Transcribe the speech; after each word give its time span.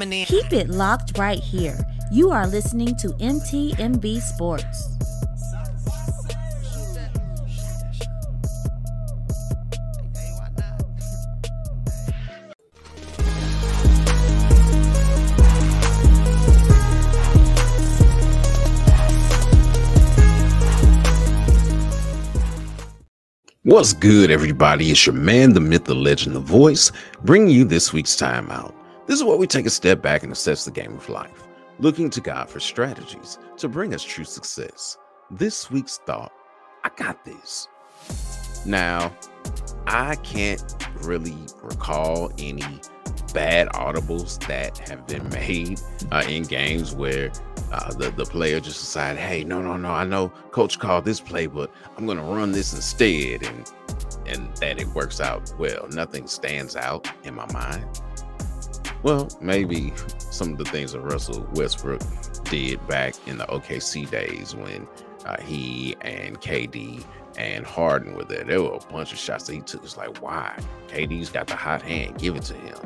coming 0.00 0.20
in. 0.20 0.26
Keep 0.26 0.52
it 0.52 0.68
locked 0.68 1.18
right 1.18 1.38
here. 1.38 1.78
You 2.10 2.30
are 2.30 2.46
listening 2.46 2.96
to 2.96 3.08
MTMB 3.08 4.20
Sports. 4.20 4.88
What's 23.62 23.92
good, 23.92 24.30
everybody? 24.30 24.90
It's 24.90 25.06
your 25.06 25.14
man, 25.14 25.52
the 25.52 25.60
myth, 25.60 25.84
the 25.84 25.94
legend, 25.94 26.34
the 26.34 26.40
voice, 26.40 26.90
bringing 27.22 27.54
you 27.54 27.64
this 27.64 27.92
week's 27.92 28.16
timeout. 28.16 28.79
This 29.10 29.18
is 29.18 29.24
where 29.24 29.36
we 29.36 29.48
take 29.48 29.66
a 29.66 29.70
step 29.70 30.00
back 30.00 30.22
and 30.22 30.30
assess 30.30 30.64
the 30.64 30.70
game 30.70 30.94
of 30.94 31.08
life, 31.08 31.48
looking 31.80 32.10
to 32.10 32.20
God 32.20 32.48
for 32.48 32.60
strategies 32.60 33.40
to 33.56 33.68
bring 33.68 33.92
us 33.92 34.04
true 34.04 34.22
success. 34.22 34.98
This 35.32 35.68
week's 35.68 35.98
thought 35.98 36.32
I 36.84 36.90
got 36.90 37.24
this. 37.24 37.66
Now, 38.64 39.12
I 39.88 40.14
can't 40.14 40.62
really 41.02 41.36
recall 41.60 42.30
any 42.38 42.80
bad 43.34 43.68
audibles 43.70 44.38
that 44.46 44.78
have 44.88 45.08
been 45.08 45.28
made 45.30 45.80
uh, 46.12 46.22
in 46.28 46.44
games 46.44 46.94
where 46.94 47.32
uh, 47.72 47.92
the, 47.94 48.12
the 48.12 48.26
player 48.26 48.60
just 48.60 48.78
decided, 48.78 49.18
hey, 49.18 49.42
no, 49.42 49.60
no, 49.60 49.76
no, 49.76 49.90
I 49.90 50.04
know 50.04 50.28
coach 50.52 50.78
called 50.78 51.04
this 51.04 51.18
play, 51.18 51.48
but 51.48 51.74
I'm 51.96 52.06
going 52.06 52.18
to 52.18 52.22
run 52.22 52.52
this 52.52 52.72
instead. 52.72 53.42
And, 53.42 53.72
and 54.28 54.56
that 54.58 54.80
it 54.80 54.86
works 54.90 55.20
out 55.20 55.52
well. 55.58 55.88
Nothing 55.88 56.28
stands 56.28 56.76
out 56.76 57.10
in 57.24 57.34
my 57.34 57.50
mind. 57.52 57.84
Well, 59.02 59.28
maybe 59.40 59.92
some 60.18 60.52
of 60.52 60.58
the 60.58 60.64
things 60.64 60.92
that 60.92 61.00
Russell 61.00 61.46
Westbrook 61.54 62.02
did 62.44 62.86
back 62.86 63.14
in 63.26 63.38
the 63.38 63.46
OKC 63.46 64.10
days 64.10 64.54
when 64.54 64.86
uh, 65.24 65.40
he 65.40 65.96
and 66.02 66.38
KD 66.40 67.02
and 67.38 67.64
Harden 67.64 68.14
were 68.14 68.24
there. 68.24 68.44
There 68.44 68.62
were 68.62 68.74
a 68.74 68.92
bunch 68.92 69.12
of 69.12 69.18
shots 69.18 69.44
that 69.44 69.54
he 69.54 69.60
took. 69.60 69.82
It's 69.84 69.96
like, 69.96 70.20
why? 70.20 70.58
KD's 70.88 71.30
got 71.30 71.46
the 71.46 71.56
hot 71.56 71.80
hand. 71.80 72.18
Give 72.18 72.36
it 72.36 72.42
to 72.44 72.54
him. 72.54 72.76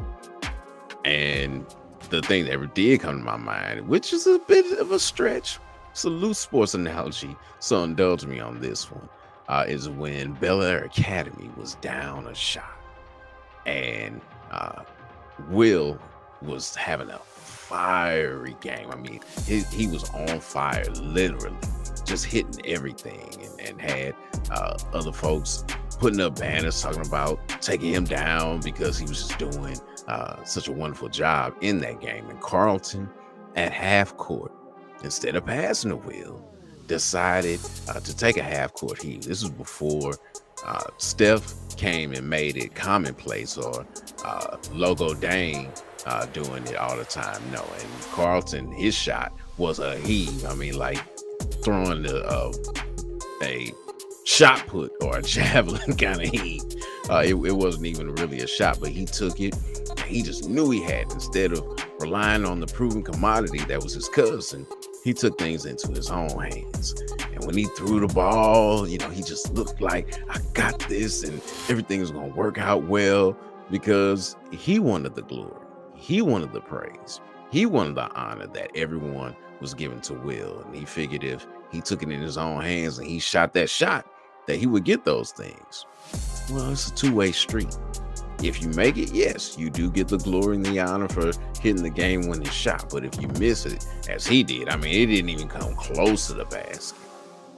And 1.05 1.67
the 2.11 2.23
thing 2.23 2.45
that 2.45 2.53
ever 2.53 2.67
did 2.67 3.01
come 3.01 3.19
to 3.19 3.25
my 3.25 3.37
mind, 3.37 3.89
which 3.89 4.13
is 4.13 4.27
a 4.27 4.39
bit 4.39 4.79
of 4.79 4.93
a 4.93 5.01
stretch, 5.01 5.59
it's 5.91 6.05
a 6.05 6.11
loose 6.11 6.39
sports 6.39 6.75
analogy, 6.75 7.37
so 7.59 7.83
indulge 7.83 8.25
me 8.25 8.41
on 8.41 8.61
this 8.61 8.91
one, 8.91 9.09
uh, 9.49 9.65
is 9.67 9.89
when 9.89 10.33
Bel 10.35 10.63
Air 10.63 10.85
Academy 10.85 11.51
was 11.57 11.75
down 11.77 12.27
a 12.27 12.35
shot. 12.35 12.79
And 13.67 14.21
uh, 14.51 14.83
Will 15.49 15.99
was 16.43 16.75
having 16.75 17.11
a 17.11 17.19
fiery 17.19 18.57
game. 18.61 18.91
I 18.91 18.97
mean, 18.97 19.21
he, 19.47 19.61
he 19.73 19.87
was 19.87 20.09
on 20.11 20.41
fire, 20.41 20.85
literally, 20.91 21.57
just 22.05 22.27
hitting 22.27 22.65
everything, 22.67 23.37
and, 23.41 23.69
and 23.69 23.81
had 23.81 24.15
uh, 24.51 24.79
other 24.93 25.13
folks 25.13 25.65
putting 25.99 26.21
up 26.21 26.39
banners 26.39 26.81
talking 26.83 27.07
about 27.07 27.41
taking 27.61 27.93
him 27.93 28.05
down 28.05 28.61
because 28.61 28.99
he 28.99 29.07
was 29.07 29.29
just 29.29 29.39
doing 29.39 29.79
uh, 30.09 30.43
such 30.45 30.69
a 30.69 30.73
wonderful 30.73 31.09
job 31.09 31.55
in 31.61 31.79
that 31.81 32.01
game. 32.01 32.29
And 32.29 32.41
Carlton 32.41 33.09
at 33.57 33.73
half 33.73 34.17
court, 34.17 34.53
instead 35.03 35.37
of 35.37 35.47
passing 35.47 35.91
the 35.91 35.97
wheel, 35.97 36.45
decided 36.87 37.61
uh, 37.89 38.01
to 38.01 38.17
take 38.17 38.37
a 38.37 38.43
half 38.43 38.75
court 38.75 39.01
heat. 39.01 39.23
This 39.23 39.43
was 39.43 39.51
before 39.51 40.15
uh, 40.67 40.85
Steph 40.99 41.55
came 41.77 42.13
and 42.13 42.29
made 42.29 42.57
it 42.57 42.75
commonplace 42.75 43.57
or 43.57 43.87
uh, 44.25 44.57
Logo 44.73 45.15
Dame 45.15 45.71
uh, 46.07 46.27
doing 46.27 46.67
it 46.67 46.77
all 46.77 46.97
the 46.97 47.05
time. 47.05 47.41
No, 47.53 47.65
and 47.81 48.03
Carlton, 48.13 48.73
his 48.73 48.95
shot 48.95 49.33
was 49.57 49.79
a 49.79 49.99
heave. 49.99 50.45
I 50.47 50.55
mean, 50.55 50.77
like 50.77 50.99
throwing 51.63 52.03
the, 52.03 52.25
uh, 52.27 52.53
a 53.43 53.73
shot 54.25 54.67
put 54.67 54.93
or 55.03 55.19
a 55.19 55.23
javelin 55.23 55.97
kind 55.97 56.23
of 56.23 56.29
heat. 56.29 56.63
Uh, 57.09 57.23
it, 57.25 57.35
it, 57.35 57.57
wasn't 57.57 57.87
even 57.87 58.15
really 58.15 58.41
a 58.41 58.47
shot, 58.47 58.81
but 58.81 58.89
he 58.89 59.05
took 59.05 59.39
it. 59.41 59.55
He 60.07 60.23
just 60.23 60.49
knew 60.49 60.71
he 60.71 60.83
had 60.83 61.13
instead 61.13 61.53
of 61.53 61.65
relying 62.01 62.45
on 62.45 62.61
the 62.61 62.67
proven 62.67 63.03
commodity 63.03 63.59
that 63.67 63.83
was 63.83 63.95
his 63.95 64.09
cousin. 64.09 64.67
He 65.03 65.13
took 65.13 65.39
things 65.39 65.67
into 65.67 65.89
his 65.89 66.11
own 66.11 66.31
hands. 66.31 66.95
And 67.33 67.45
when 67.45 67.57
he 67.57 67.65
threw 67.77 68.01
the 68.01 68.13
ball, 68.13 68.89
you 68.89 68.97
know, 68.99 69.11
he 69.11 69.23
just 69.23 69.53
looked 69.53 69.81
like, 69.81 70.15
I 70.31 70.41
got 70.55 70.79
this 70.89 71.25
and 71.25 71.35
everything 71.69 72.01
is 72.01 72.11
going 72.11 72.31
to 72.33 72.37
work 72.37 72.59
out 72.59 72.85
well 72.85 73.37
because 73.71 74.37
he 74.51 74.79
wanted 74.79 75.15
the 75.15 75.23
glory. 75.23 75.64
He 76.05 76.21
wanted 76.21 76.53
the 76.53 76.61
praise. 76.61 77.23
He 77.51 77.65
wanted 77.65 77.95
the 77.95 78.13
honor 78.13 78.47
that 78.49 78.73
everyone 78.75 79.35
was 79.63 79.73
given 79.73 80.03
to 80.03 80.13
Will. 80.13 80.61
And 80.61 80.77
he 80.77 80.85
figured 80.85 81.25
if 81.25 81.47
he 81.73 81.81
took 81.81 82.03
it 82.03 82.11
in 82.11 82.21
his 82.21 82.37
own 82.37 82.61
hands 82.61 82.99
and 82.99 83.09
he 83.09 83.19
shot 83.19 83.55
that 83.55 83.71
shot, 83.71 84.07
that 84.47 84.57
he 84.57 84.67
would 84.67 84.85
get 84.85 85.07
those 85.07 85.33
things. 85.33 85.87
Well, 86.51 86.71
it's 86.71 86.89
a 86.89 86.95
two 86.95 87.15
way 87.15 87.33
street. 87.33 87.75
If 88.43 88.61
you 88.61 88.69
make 88.69 88.99
it, 88.99 89.13
yes, 89.13 89.57
you 89.57 89.71
do 89.71 89.91
get 89.91 90.09
the 90.09 90.19
glory 90.19 90.57
and 90.57 90.67
the 90.67 90.79
honor 90.79 91.09
for 91.09 91.33
hitting 91.63 91.83
the 91.83 91.89
game 91.89 92.29
winning 92.29 92.51
shot. 92.51 92.91
But 92.91 93.07
if 93.07 93.19
you 93.19 93.29
miss 93.41 93.65
it, 93.65 93.87
as 94.07 94.27
he 94.27 94.43
did, 94.43 94.69
I 94.69 94.77
mean, 94.77 94.95
it 94.95 95.07
didn't 95.07 95.31
even 95.31 95.49
come 95.49 95.75
close 95.75 96.27
to 96.27 96.35
the 96.35 96.45
basket. 96.45 97.01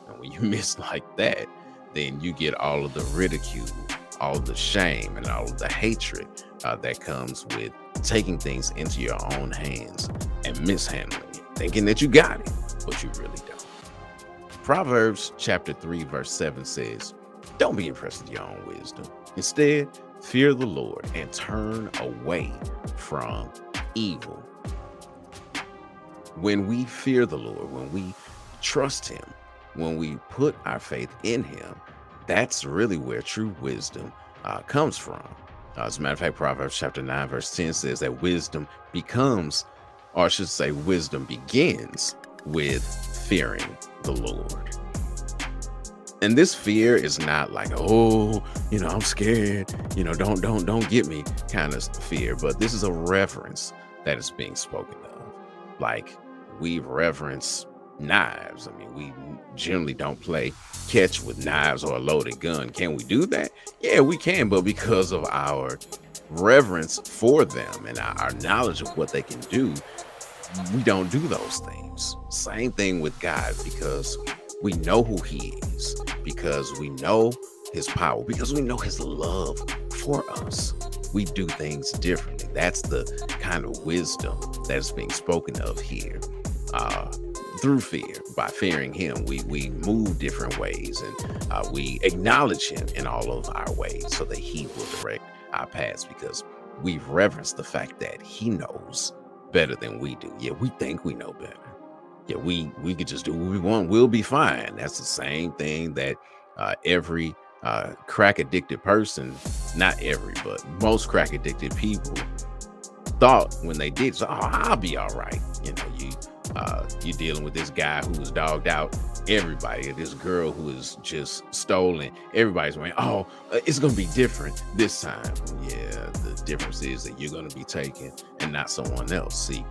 And 0.07 0.21
when 0.21 0.31
you 0.31 0.41
miss 0.49 0.78
like 0.78 1.17
that, 1.17 1.49
then 1.95 2.21
you 2.21 2.33
get 2.33 2.55
all 2.55 2.84
of 2.84 2.95
the 2.95 3.03
ridicule, 3.07 3.67
all 4.21 4.37
of 4.37 4.47
the 4.47 4.55
shame, 4.55 5.17
and 5.17 5.27
all 5.27 5.47
of 5.47 5.59
the 5.59 5.67
hatred 5.67 6.28
uh, 6.66 6.75
that 6.77 7.00
comes 7.00 7.47
with 7.56 7.72
taking 8.03 8.38
things 8.38 8.72
into 8.72 9.00
your 9.00 9.16
own 9.34 9.53
hands 9.53 10.10
and 10.44 10.60
mishandling 10.66 11.22
it, 11.31 11.43
thinking 11.54 11.84
that 11.84 12.03
you 12.03 12.09
got 12.09 12.41
it, 12.41 12.53
but 12.84 13.03
you 13.03 13.10
really 13.10 13.38
don't. 13.47 13.66
Proverbs 14.65 15.32
chapter 15.38 15.72
3, 15.72 16.04
verse 16.04 16.31
7 16.31 16.65
says, 16.65 17.15
Don't 17.59 17.77
be 17.77 17.87
impressed 17.87 18.22
with 18.22 18.32
your 18.32 18.43
own 18.43 18.66
wisdom. 18.66 19.04
Instead, 19.37 19.88
fear 20.21 20.54
the 20.54 20.66
Lord 20.66 21.09
and 21.15 21.32
turn 21.32 21.88
away 22.00 22.53
from 22.97 23.53
evil. 23.94 24.43
When 26.34 26.66
we 26.66 26.84
fear 26.84 27.27
the 27.27 27.38
Lord, 27.38 27.71
when 27.71 27.93
we 27.93 28.12
trust 28.60 29.09
Him, 29.09 29.25
when 29.75 29.97
we 29.97 30.16
put 30.31 30.56
our 30.65 30.81
faith 30.81 31.15
in 31.22 31.44
Him, 31.44 31.77
that's 32.27 32.65
really 32.65 32.97
where 32.97 33.22
true 33.22 33.54
wisdom 33.60 34.12
uh, 34.44 34.59
comes 34.62 34.98
from. 34.98 35.22
Uh, 35.77 35.83
as 35.83 35.99
a 35.99 36.03
matter 36.03 36.15
of 36.15 36.19
fact, 36.19 36.37
Proverbs 36.37 36.79
chapter 36.79 37.03
9, 37.03 37.29
verse 37.29 37.55
10 37.55 37.73
says 37.73 38.01
that 38.01 38.23
wisdom 38.23 38.67
becomes, 38.93 39.67
or 40.15 40.25
I 40.25 40.29
should 40.29 40.49
say, 40.49 40.71
wisdom 40.71 41.25
begins 41.25 42.17
with 42.47 42.85
fearing 43.29 43.77
the 44.03 44.13
Lord. 44.13 44.77
And 46.23 46.37
this 46.37 46.55
fear 46.55 46.97
is 46.97 47.19
not 47.19 47.53
like, 47.53 47.69
oh, 47.77 48.43
you 48.71 48.79
know, 48.79 48.89
I'm 48.89 49.03
scared, 49.03 49.73
you 49.95 50.03
know, 50.03 50.15
don't, 50.15 50.41
don't, 50.41 50.65
don't 50.65 50.89
get 50.89 51.07
me 51.07 51.25
kind 51.53 51.75
of 51.75 51.85
fear, 51.85 52.37
but 52.37 52.59
this 52.59 52.73
is 52.73 52.83
a 52.83 52.93
reverence 52.93 53.75
that 54.05 54.17
is 54.17 54.31
being 54.31 54.57
spoken 54.57 54.97
of. 55.05 55.35
Like 55.79 56.17
we 56.59 56.79
reverence 56.79 57.67
knives. 57.99 58.69
I 58.69 58.73
mean, 58.73 58.95
we 58.95 59.12
generally 59.55 59.95
don't 59.95 60.21
play 60.21 60.53
catch 60.89 61.23
with 61.23 61.45
knives 61.45 61.84
or 61.84 61.97
a 61.97 61.99
loaded 61.99 62.41
gun. 62.41 62.71
Can 62.71 62.97
we 62.97 63.05
do 63.05 63.27
that? 63.27 63.51
Yeah, 63.81 64.01
we 64.01 64.17
can, 64.17 64.49
but 64.49 64.62
because 64.62 65.12
of 65.12 65.25
our 65.31 65.79
reverence 66.31 66.99
for 67.05 67.45
them 67.45 67.87
and 67.87 67.99
our, 67.99 68.33
knowledge 68.43 68.83
of 68.83 68.89
what 68.97 69.11
they 69.12 69.23
can 69.23 69.41
do, 69.43 69.75
we 70.75 70.83
don't 70.83 71.11
do 71.11 71.21
those 71.21 71.59
things. 71.61 72.17
Same 72.31 72.73
thing 72.73 73.01
with 73.01 73.19
God 73.21 73.55
because 73.65 74.17
we 74.63 74.73
know 74.73 75.03
who 75.03 75.21
He 75.23 75.49
is, 75.75 76.01
because 76.23 76.73
we 76.78 76.91
know 76.91 77.33
His 77.73 77.87
power, 77.89 78.23
because 78.25 78.53
we 78.55 78.61
know 78.61 78.77
His 78.77 79.01
love 79.01 79.59
for 79.91 80.28
us. 80.39 80.75
We 81.13 81.25
do 81.25 81.47
things 81.47 81.93
differently. 81.93 82.49
That's 82.53 82.83
the 82.83 83.05
kind 83.41 83.65
of 83.65 83.84
wisdom 83.84 84.39
that 84.69 84.77
is 84.77 84.93
being 84.93 85.11
spoken 85.11 85.60
of 85.63 85.81
here. 85.81 86.21
Uh, 86.75 87.10
through 87.61 87.81
fear, 87.81 88.15
by 88.37 88.49
fearing 88.49 88.93
Him, 88.93 89.25
we 89.25 89.43
we 89.45 89.71
move 89.71 90.19
different 90.19 90.59
ways, 90.59 91.01
and 91.01 91.47
uh, 91.51 91.69
we 91.73 91.99
acknowledge 92.03 92.69
Him 92.69 92.87
in 92.95 93.07
all 93.07 93.31
of 93.33 93.49
our 93.55 93.73
ways, 93.73 94.15
so 94.15 94.25
that 94.25 94.39
He 94.39 94.67
will 94.67 94.87
direct 95.01 95.25
our 95.53 95.67
paths. 95.67 96.05
Because 96.05 96.45
we've 96.83 97.07
reverenced 97.09 97.57
the 97.57 97.65
fact 97.65 98.01
that 98.01 98.23
He 98.23 98.51
knows 98.51 99.13
better 99.53 99.77
than 99.77 99.99
we 99.99 100.17
do. 100.17 100.35
Yeah, 100.39 100.53
we 100.53 100.69
think 100.71 101.05
we 101.05 101.15
know 101.15 101.33
better. 101.33 101.57
Yeah, 102.27 102.37
we 102.37 102.71
we 102.83 102.95
could 102.95 103.07
just 103.07 103.25
do 103.25 103.33
what 103.33 103.51
we 103.51 103.59
want. 103.59 103.89
We'll 103.89 104.09
be 104.09 104.23
fine. 104.23 104.77
That's 104.77 104.99
the 104.99 105.05
same 105.05 105.53
thing 105.53 105.95
that 105.95 106.17
uh, 106.57 106.75
every 106.85 107.35
uh, 107.63 107.95
crack 108.07 108.39
addicted 108.39 108.83
person, 108.83 109.35
not 109.77 110.01
every, 110.03 110.35
but 110.45 110.65
most 110.81 111.09
crack 111.09 111.33
addicted 111.33 111.75
people 111.77 112.15
thought 113.19 113.57
when 113.63 113.79
they 113.79 113.91
did. 113.91 114.15
So, 114.15 114.27
oh, 114.29 114.39
I'll 114.41 114.77
be 114.77 114.97
all 114.97 115.09
right. 115.11 115.41
You 115.65 115.73
know, 115.73 115.85
Uh, 116.57 116.89
you're 117.05 117.17
dealing 117.19 117.45
with 117.45 117.53
this 117.53 117.69
guy 117.69 118.01
who 118.01 118.19
was 118.19 118.31
dogged 118.31 118.67
out. 118.67 118.97
Everybody, 119.29 119.93
this 119.93 120.15
girl 120.15 120.53
who 120.53 120.71
is 120.71 120.97
just 121.03 121.43
stolen. 121.55 122.11
Everybody's 122.33 122.77
going, 122.77 122.95
oh, 122.97 123.27
uh, 123.53 123.61
it's 123.67 123.79
going 123.79 123.91
to 123.91 123.97
be 123.97 124.09
different 124.15 124.63
this 124.75 125.03
time. 125.03 125.35
Yeah, 125.65 126.09
the 126.25 126.41
difference 126.47 126.81
is 126.83 127.05
that 127.05 127.21
you're 127.21 127.31
going 127.31 127.47
to 127.47 127.55
be 127.55 127.65
taken 127.65 128.13
and 128.41 128.53
not 128.53 128.71
someone 128.71 129.13
else. 129.13 129.49
See, 129.49 129.67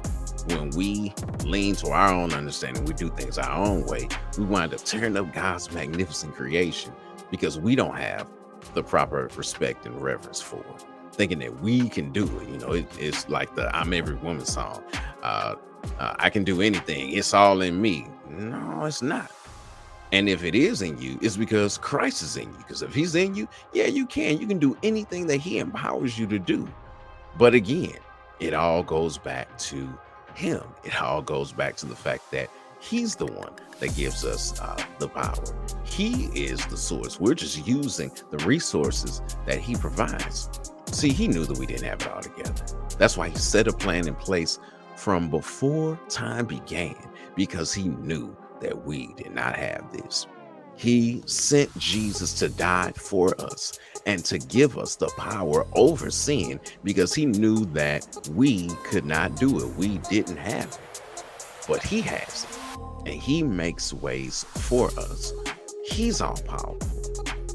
when 0.48 0.70
we 0.72 1.14
lean 1.44 1.74
to 1.78 1.90
our 1.90 2.14
own 2.14 2.34
understanding, 2.34 2.86
we 2.86 2.94
do 2.94 3.10
things 3.10 3.40
our 3.40 3.66
own 3.66 3.86
way, 3.86 4.08
we 4.38 4.46
wind 4.46 4.72
up 4.72 4.84
tearing 4.84 5.18
up 5.18 5.34
God's 5.34 5.72
magnificent 5.72 6.36
creation 6.36 6.94
because 7.32 7.58
we 7.58 7.76
don't 7.76 7.98
have 7.98 8.28
the 8.76 8.84
proper 8.84 9.28
respect 9.36 9.88
and 9.88 10.00
reverence 10.00 10.40
for 10.42 10.60
it. 10.60 10.86
Thinking 11.14 11.40
that 11.40 11.62
we 11.62 11.90
can 11.90 12.12
do 12.12 12.26
it, 12.42 12.50
you 12.50 12.60
know, 12.60 12.74
it, 12.74 12.88
it's 13.00 13.28
like 13.30 13.56
the 13.56 13.74
"I'm 13.76 13.94
Every 13.94 14.16
Woman" 14.16 14.46
song. 14.46 14.84
Uh, 15.24 15.56
uh, 16.00 16.16
I 16.20 16.30
can 16.30 16.44
do 16.44 16.62
anything. 16.62 17.12
It's 17.12 17.34
all 17.34 17.62
in 17.62 17.82
me. 17.82 18.08
No, 18.30 18.86
it's 18.86 19.02
not. 19.02 19.32
And 20.12 20.30
if 20.30 20.44
it 20.44 20.56
is 20.56 20.82
in 20.82 20.98
you, 21.02 21.18
it's 21.22 21.38
because 21.38 21.78
Christ 21.78 22.22
is 22.22 22.38
in 22.38 22.46
you. 22.46 22.58
Because 22.58 22.82
if 22.82 22.94
He's 22.94 23.16
in 23.16 23.36
you, 23.36 23.48
yeah, 23.74 23.88
you 23.88 24.06
can. 24.06 24.40
You 24.40 24.48
can 24.48 24.60
do 24.60 24.78
anything 24.84 25.28
that 25.28 25.38
He 25.38 25.60
empowers 25.60 26.18
you 26.18 26.28
to 26.28 26.40
do. 26.40 26.68
But 27.38 27.54
again, 27.54 27.98
it 28.40 28.54
all 28.54 28.84
goes 28.84 29.18
back 29.18 29.58
to 29.60 29.90
Him. 30.34 30.64
It 30.84 31.02
all 31.02 31.22
goes 31.22 31.52
back 31.52 31.76
to 31.78 31.86
the 31.86 31.96
fact 31.96 32.32
that 32.32 32.50
He's 32.80 33.16
the 33.16 33.26
one 33.26 33.54
that 33.80 33.96
gives 33.96 34.24
us 34.24 34.60
uh, 34.62 34.78
the 35.00 35.08
power. 35.08 35.44
He 35.84 36.26
is 36.28 36.66
the 36.68 36.78
source. 36.78 37.20
We're 37.20 37.34
just 37.34 37.66
using 37.68 38.12
the 38.30 38.38
resources 38.46 39.22
that 39.46 39.60
He 39.60 39.76
provides. 39.76 40.72
See, 40.92 41.12
He 41.12 41.28
knew 41.28 41.46
that 41.46 41.58
we 41.58 41.66
didn't 41.66 41.88
have 41.88 42.02
it 42.02 42.08
all 42.08 42.22
together. 42.22 42.64
That's 42.98 43.18
why 43.18 43.30
He 43.30 43.36
set 43.38 43.68
a 43.68 43.74
plan 43.74 44.08
in 44.08 44.16
place 44.16 44.60
from 44.96 45.30
before 45.30 46.00
time 46.10 46.46
began, 46.46 46.96
because 47.36 47.74
He 47.74 47.90
knew 47.90 48.36
that 48.62 48.86
we 48.86 49.14
did 49.16 49.32
not 49.32 49.56
have 49.56 49.92
this. 49.92 50.28
He 50.78 51.24
sent 51.26 51.76
Jesus 51.78 52.34
to 52.40 52.50
die 52.50 52.92
for 52.96 53.40
us 53.40 53.80
and 54.06 54.24
to 54.26 54.38
give 54.38 54.78
us 54.78 54.96
the 54.96 55.08
power 55.18 55.66
over 55.74 56.12
sin 56.12 56.60
because 56.84 57.14
he 57.14 57.26
knew 57.26 57.66
that 57.68 58.06
we 58.32 58.68
could 58.84 59.06
not 59.06 59.38
do 59.38 59.60
it. 59.60 59.76
We 59.76 60.00
didn't 60.10 60.38
have 60.38 60.66
it, 60.66 61.24
but 61.68 61.82
he 61.82 62.02
has 62.02 62.44
it 62.44 62.60
and 63.06 63.22
he 63.22 63.44
makes 63.44 63.94
ways 63.94 64.46
for 64.50 64.88
us. 65.00 65.32
He's 65.86 66.20
all 66.22 66.38
powerful. 66.46 66.80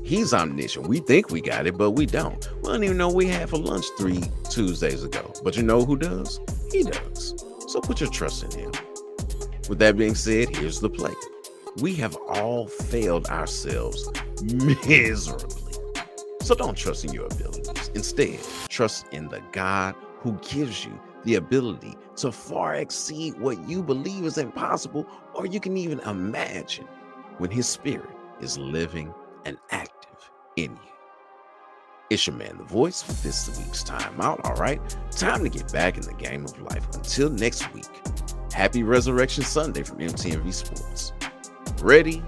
He's 0.04 0.32
omniscient. 0.32 0.88
We 0.88 1.00
think 1.00 1.30
we 1.30 1.40
got 1.40 1.66
it, 1.66 1.76
but 1.76 1.92
we 1.92 2.06
don't. 2.06 2.48
We 2.62 2.62
don't 2.62 2.84
even 2.84 2.96
know 2.96 3.10
we 3.12 3.26
had 3.26 3.50
for 3.50 3.58
lunch 3.58 3.84
three 3.98 4.22
Tuesdays 4.48 5.04
ago. 5.04 5.32
But 5.44 5.56
you 5.56 5.62
know 5.62 5.84
who 5.84 5.96
does? 5.96 6.40
He 6.72 6.82
does. 6.82 6.98
So 7.80 7.86
put 7.86 8.00
your 8.02 8.10
trust 8.10 8.44
in 8.44 8.50
him. 8.50 8.72
With 9.70 9.78
that 9.78 9.96
being 9.96 10.14
said, 10.14 10.54
here's 10.54 10.80
the 10.80 10.90
play. 10.90 11.14
We 11.78 11.94
have 11.94 12.14
all 12.28 12.66
failed 12.66 13.26
ourselves 13.28 14.06
miserably. 14.42 15.72
So 16.42 16.54
don't 16.54 16.76
trust 16.76 17.06
in 17.06 17.14
your 17.14 17.24
abilities. 17.24 17.90
Instead, 17.94 18.38
trust 18.68 19.06
in 19.12 19.28
the 19.28 19.42
God 19.52 19.94
who 20.18 20.32
gives 20.42 20.84
you 20.84 21.00
the 21.24 21.36
ability 21.36 21.94
to 22.16 22.30
far 22.30 22.74
exceed 22.74 23.40
what 23.40 23.66
you 23.66 23.82
believe 23.82 24.24
is 24.24 24.36
impossible 24.36 25.06
or 25.32 25.46
you 25.46 25.58
can 25.58 25.78
even 25.78 26.00
imagine 26.00 26.86
when 27.38 27.50
his 27.50 27.66
spirit 27.66 28.10
is 28.42 28.58
living 28.58 29.14
and 29.46 29.56
active 29.70 30.30
in 30.56 30.72
you. 30.72 30.99
It's 32.10 32.26
your 32.26 32.34
man, 32.34 32.58
The 32.58 32.64
Voice, 32.64 33.00
for 33.02 33.12
this 33.22 33.56
week's 33.56 33.84
time 33.84 34.20
out. 34.20 34.40
All 34.44 34.56
right, 34.56 34.80
time 35.12 35.44
to 35.44 35.48
get 35.48 35.72
back 35.72 35.96
in 35.96 36.02
the 36.02 36.14
game 36.14 36.44
of 36.44 36.60
life. 36.60 36.84
Until 36.92 37.30
next 37.30 37.72
week, 37.72 37.86
happy 38.52 38.82
Resurrection 38.82 39.44
Sunday 39.44 39.84
from 39.84 39.98
MTMV 39.98 40.52
Sports. 40.52 41.12
Ready, 41.80 42.20